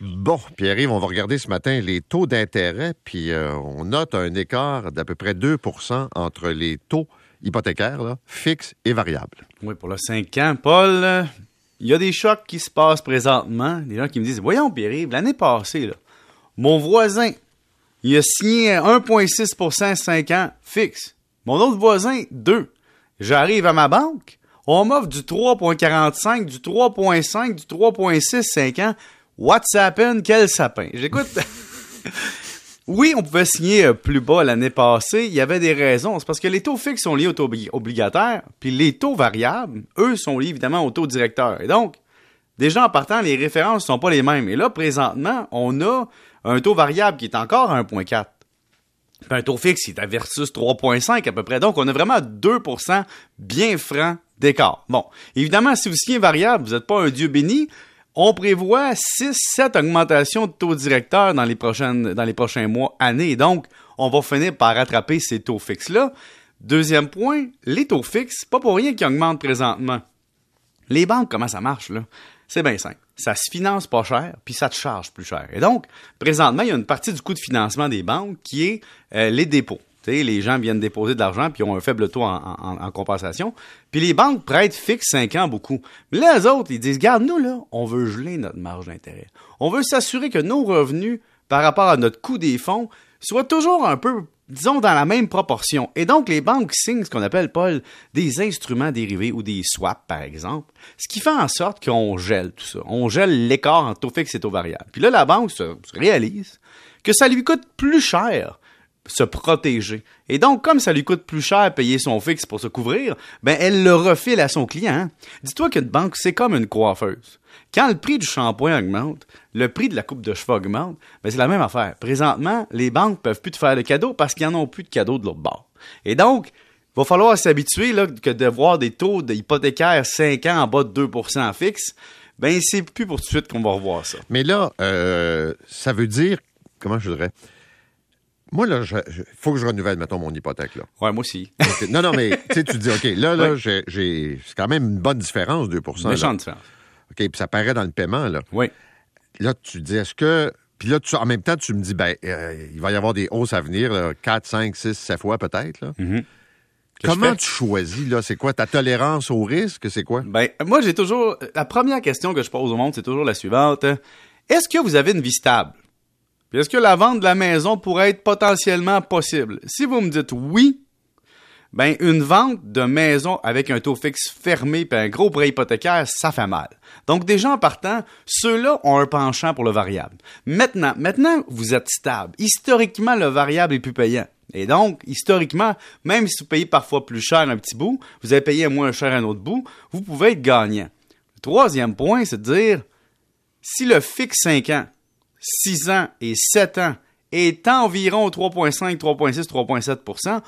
[0.00, 4.32] Bon, Pierre-Yves, on va regarder ce matin les taux d'intérêt, puis euh, on note un
[4.34, 7.06] écart d'à peu près 2% entre les taux
[7.42, 9.46] hypothécaires, fixes et variables.
[9.62, 11.26] Oui, pour le 5 ans, Paul,
[11.80, 13.80] il y a des chocs qui se passent présentement.
[13.80, 15.90] Des gens qui me disent Voyons, Pierre-Yves, l'année passée,
[16.56, 17.32] mon voisin,
[18.02, 21.14] il a signé 1,6% 5 ans fixe.
[21.44, 22.72] Mon autre voisin, 2.
[23.18, 28.94] J'arrive à ma banque, on m'offre du 3,45, du 3,5, du 3,6 5 ans.
[29.40, 30.22] What's happened?
[30.22, 30.90] Quel sapin?
[30.92, 31.38] J'écoute.
[32.86, 35.24] oui, on pouvait signer euh, plus bas l'année passée.
[35.24, 36.18] Il y avait des raisons.
[36.18, 39.84] C'est parce que les taux fixes sont liés aux taux obligataires, puis les taux variables,
[39.96, 41.58] eux, sont liés évidemment aux taux directeurs.
[41.62, 41.96] Et donc,
[42.58, 44.46] déjà en partant, les références ne sont pas les mêmes.
[44.50, 46.06] Et là, présentement, on a
[46.44, 48.26] un taux variable qui est encore à 1,4
[49.30, 51.60] un taux fixe, il est à versus 3,5 à peu près.
[51.60, 53.04] Donc, on a vraiment 2%
[53.38, 54.84] bien franc d'écart.
[54.88, 55.04] Bon,
[55.36, 57.68] évidemment, si vous signez variable, vous n'êtes pas un dieu béni.
[58.14, 63.36] On prévoit 6-7 augmentations de taux directeurs dans les, prochaines, dans les prochains mois, années.
[63.36, 63.66] Donc,
[63.98, 66.12] on va finir par rattraper ces taux fixes-là.
[66.60, 70.00] Deuxième point, les taux fixes, pas pour rien qu'ils augmentent présentement.
[70.88, 72.04] Les banques, comment ça marche, là?
[72.48, 72.98] C'est bien simple.
[73.16, 75.48] Ça se finance pas cher, puis ça te charge plus cher.
[75.52, 75.86] Et donc,
[76.18, 78.80] présentement, il y a une partie du coût de financement des banques qui est
[79.14, 79.80] euh, les dépôts.
[80.06, 83.54] Les gens viennent déposer de l'argent puis ont un faible taux en, compensation.
[83.90, 85.80] Puis les banques prêtent fixe 5 ans beaucoup.
[86.12, 89.26] Mais les autres, ils disent, garde nous là, on veut geler notre marge d'intérêt.
[89.58, 92.88] On veut s'assurer que nos revenus par rapport à notre coût des fonds
[93.20, 95.90] soient toujours un peu disons, dans la même proportion.
[95.96, 97.82] Et donc, les banques signent ce qu'on appelle, Paul,
[98.14, 102.52] des instruments dérivés ou des swaps, par exemple, ce qui fait en sorte qu'on gèle
[102.52, 102.80] tout ça.
[102.86, 104.86] On gèle l'écart entre taux fixe et taux variable.
[104.92, 106.60] Puis là, la banque se, réalise
[107.02, 108.59] que ça lui coûte plus cher
[109.10, 110.02] se protéger.
[110.28, 113.56] Et donc, comme ça lui coûte plus cher payer son fixe pour se couvrir, ben
[113.58, 115.10] elle le refile à son client.
[115.42, 117.38] Dis-toi qu'une banque, c'est comme une coiffeuse.
[117.72, 121.30] Quand le prix du shampoing augmente, le prix de la coupe de cheveux augmente, ben
[121.30, 121.94] c'est la même affaire.
[122.00, 124.88] Présentement, les banques peuvent plus te faire de cadeaux parce qu'ils n'en ont plus de
[124.88, 125.66] cadeaux de l'autre bord.
[126.04, 130.66] Et donc, il va falloir s'habituer que de voir des taux d'hypothécaire 5 ans en
[130.66, 131.94] bas de 2% fixe.
[132.38, 134.18] Ben, c'est plus pour tout de suite qu'on va revoir ça.
[134.30, 136.38] Mais là, euh, ça veut dire,
[136.78, 137.30] comment je dirais,
[138.52, 140.74] moi, là, il faut que je renouvelle, mettons, mon hypothèque.
[140.74, 140.84] Là.
[141.00, 141.52] Ouais, moi aussi.
[141.88, 143.82] Non, non, mais tu te dis, OK, là, là, j'ai,
[144.44, 146.62] c'est quand même une bonne différence, 2% Méchante différence.
[147.10, 148.40] OK, puis ça paraît dans le paiement, là.
[148.52, 148.70] Oui.
[149.38, 150.52] Là, tu dis, est-ce que.
[150.78, 153.12] Puis là, tu, en même temps, tu me dis, ben, euh, il va y avoir
[153.12, 155.80] des hausses à venir, 4, 5, 6, 7 fois peut-être.
[155.80, 155.92] Là.
[155.98, 156.24] Mm-hmm.
[157.04, 158.22] Comment tu choisis, là?
[158.22, 159.90] C'est quoi ta tolérance au risque?
[159.90, 160.22] C'est quoi?
[160.24, 161.36] Ben, moi, j'ai toujours.
[161.54, 163.84] La première question que je pose au monde, c'est toujours la suivante.
[164.48, 165.72] Est-ce que vous avez une vie stable?
[166.52, 169.60] Est-ce que la vente de la maison pourrait être potentiellement possible?
[169.66, 170.80] Si vous me dites oui,
[171.72, 176.06] ben une vente de maison avec un taux fixe fermé et un gros prêt hypothécaire,
[176.08, 176.68] ça fait mal.
[177.06, 180.16] Donc déjà en partant, ceux-là ont un penchant pour le variable.
[180.46, 182.32] Maintenant, maintenant vous êtes stable.
[182.38, 184.26] Historiquement, le variable est plus payant.
[184.52, 188.42] Et donc, historiquement, même si vous payez parfois plus cher un petit bout, vous avez
[188.42, 190.88] payé moins cher un autre bout, vous pouvez être gagnant.
[191.36, 192.82] Le troisième point, c'est de dire,
[193.62, 194.86] si le fixe 5 ans
[195.40, 196.96] 6 ans et 7 ans
[197.32, 200.40] est environ 3,5, 3,6, 3,7%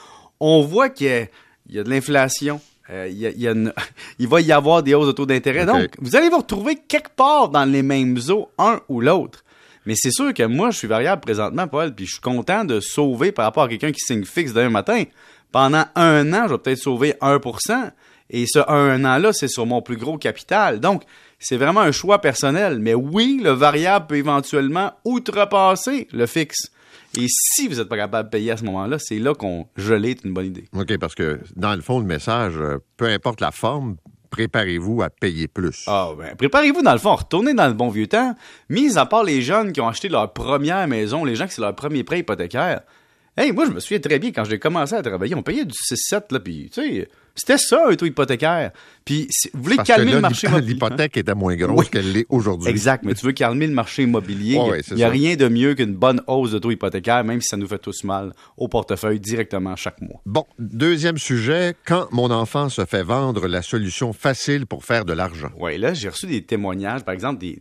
[0.44, 1.28] on voit qu'il
[1.69, 2.60] y, a de l'inflation.
[2.91, 3.08] Euh,
[4.19, 5.64] il, va y avoir des hausses de taux d'intérêt.
[5.64, 9.44] Donc, vous allez vous retrouver quelque part dans les mêmes eaux, un ou l'autre.
[9.86, 12.80] Mais c'est sûr que moi, je suis variable présentement, Paul, puis je suis content de
[12.80, 15.04] sauver par rapport à quelqu'un qui signe fixe d'un matin.
[15.53, 17.92] Pendant un an, je vais peut-être sauver 1%
[18.30, 20.80] et ce un an-là, c'est sur mon plus gros capital.
[20.80, 21.04] Donc,
[21.42, 22.78] c'est vraiment un choix personnel.
[22.78, 26.70] Mais oui, le variable peut éventuellement outrepasser le fixe.
[27.19, 30.16] Et si vous n'êtes pas capable de payer à ce moment-là, c'est là qu'on gelait
[30.25, 30.64] une bonne idée.
[30.72, 33.97] OK, parce que dans le fond, le message, euh, peu importe la forme,
[34.30, 35.84] préparez-vous à payer plus.
[35.86, 38.34] Ah ben, préparez-vous dans le fond, retournez dans le bon vieux temps.
[38.70, 41.60] Mis à part les jeunes qui ont acheté leur première maison, les gens qui c'est
[41.60, 42.80] leur premier prêt hypothécaire.
[43.37, 45.72] Hey, moi je me souviens très bien quand j'ai commencé à travailler, on payait du
[45.72, 48.72] 6-7 là, puis tu sais, c'était ça, un taux hypothécaire.
[49.04, 50.75] Puis, vous voulez calmer le marché immobilier.
[50.75, 52.69] L'hypothèque était moins grosse qu'elle l'est aujourd'hui.
[52.69, 54.60] Exact, mais tu veux calmer le marché immobilier.
[54.91, 57.56] il n'y a, rien de mieux qu'une bonne hausse de taux hypothécaire, même si ça
[57.56, 60.21] nous fait tous mal au portefeuille directement chaque mois.
[60.27, 65.15] Bon, deuxième sujet, quand mon enfant se fait vendre la solution facile pour faire de
[65.15, 65.51] l'argent?
[65.59, 67.59] Oui, là, j'ai reçu des témoignages, par exemple, des,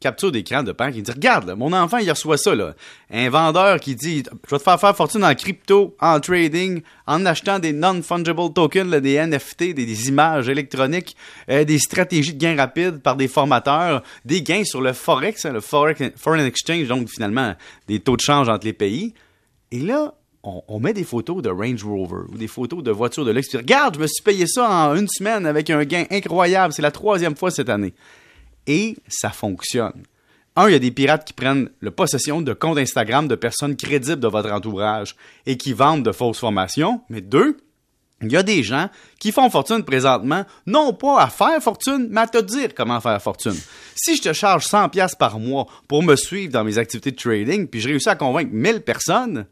[0.00, 2.54] captures d'écran de parents qui disent Regarde, mon enfant, il reçoit ça.
[2.54, 2.74] Là.
[3.10, 7.58] Un vendeur qui dit Je vais te faire fortune en crypto, en trading, en achetant
[7.58, 11.14] des non-fungible tokens, des NFT, des, images électroniques,
[11.50, 15.52] euh, des stratégies de gains rapides par des formateurs, des gains sur le Forex, hein,
[15.52, 17.54] le Foreign Exchange, donc finalement
[17.86, 19.12] des taux de change entre les pays.
[19.70, 23.30] Et là, on, met des photos de Range Rover ou des photos de voitures de
[23.30, 23.54] luxe.
[23.54, 26.72] Regarde, je me suis payé ça en une semaine avec un gain incroyable.
[26.72, 27.92] C'est la troisième fois cette année.
[28.66, 30.02] Et ça fonctionne.
[30.56, 33.76] un, il y a des pirates qui prennent la possession de comptes Instagram de personnes
[33.76, 35.16] crédibles de votre entourage
[35.46, 37.02] et qui vendent de fausses formations.
[37.08, 37.56] Mais deux,
[38.22, 42.20] il y a des gens qui font fortune présentement, non pas à faire fortune, mais
[42.22, 43.56] à te dire comment faire fortune.
[43.94, 47.16] Si je te charge 100 pièces par mois pour me suivre dans mes activités de
[47.16, 49.46] trading, puis je réussis à convaincre 1000 personnes,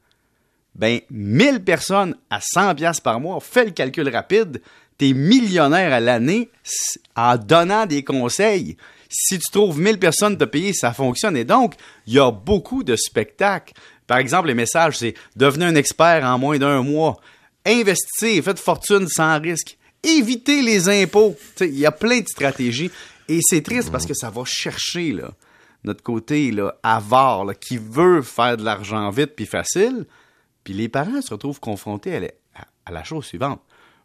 [0.74, 4.60] ben 1000 personnes à 100 pièces par mois, fais le calcul rapide,
[4.98, 6.50] t'es millionnaire à l'année
[7.16, 8.76] en donnant des conseils.
[9.08, 11.36] Si tu trouves 1000 personnes te payer, ça fonctionne.
[11.36, 11.74] Et donc,
[12.06, 13.72] il y a beaucoup de spectacles.
[14.06, 17.18] Par exemple, les messages, c'est devenez un expert en moins d'un mois
[17.68, 19.78] investissez, faites fortune sans risque.
[20.02, 21.36] Évitez les impôts.
[21.60, 22.90] Il y a plein de stratégies.
[23.28, 25.30] Et c'est triste parce que ça va chercher là,
[25.84, 30.06] notre côté là, avare qui veut faire de l'argent vite puis facile.
[30.64, 32.30] Puis les parents se retrouvent confrontés
[32.84, 33.60] à la, chose suivante.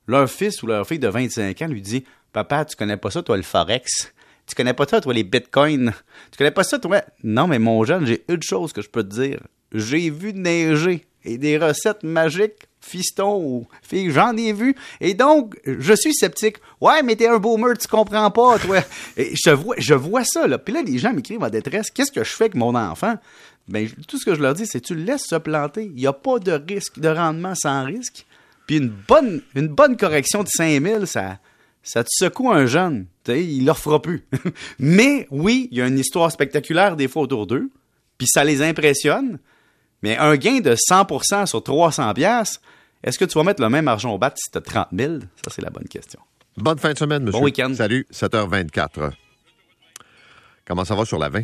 [0.07, 2.03] Leur fils ou leur fille de 25 ans lui dit
[2.33, 4.13] Papa, tu connais pas ça, toi, le Forex
[4.47, 5.93] tu connais pas ça, toi, les bitcoins?
[6.31, 7.01] Tu connais pas ça, toi?
[7.23, 9.39] Non, mais mon jeune, j'ai une chose que je peux te dire.
[9.73, 14.75] J'ai vu neiger et des recettes magiques fiston ou fille, j'en ai vu.
[14.99, 16.57] Et donc, je suis sceptique.
[16.81, 18.79] Ouais, mais t'es un boomer, tu comprends pas, toi.
[19.17, 20.57] Et je vois, je vois ça, là.
[20.57, 21.89] Puis là, les gens m'écrivent en détresse.
[21.89, 23.15] Qu'est-ce que je fais avec mon enfant?
[23.67, 25.85] Ben, tout ce que je leur dis, c'est tu le laisses se planter.
[25.85, 28.25] Il n'y a pas de risque, de rendement sans risque.
[28.67, 31.39] Puis une bonne, une bonne correction de 5000, ça,
[31.83, 33.05] ça te secoue un jeune.
[33.25, 34.25] sais, il ne le fera plus.
[34.79, 37.69] mais oui, il y a une histoire spectaculaire des fois autour d'eux.
[38.17, 39.39] Puis ça les impressionne.
[40.01, 42.61] Mais un gain de 100% sur 300 pièces,
[43.03, 45.19] est-ce que tu vas mettre le même argent au bat si tu as 30 000?
[45.43, 46.19] Ça, c'est la bonne question.
[46.55, 47.39] Bonne fin de semaine, monsieur.
[47.39, 47.73] Bon week-end.
[47.75, 49.11] Salut, 7h24.
[50.65, 51.41] Comment ça va sur la 20?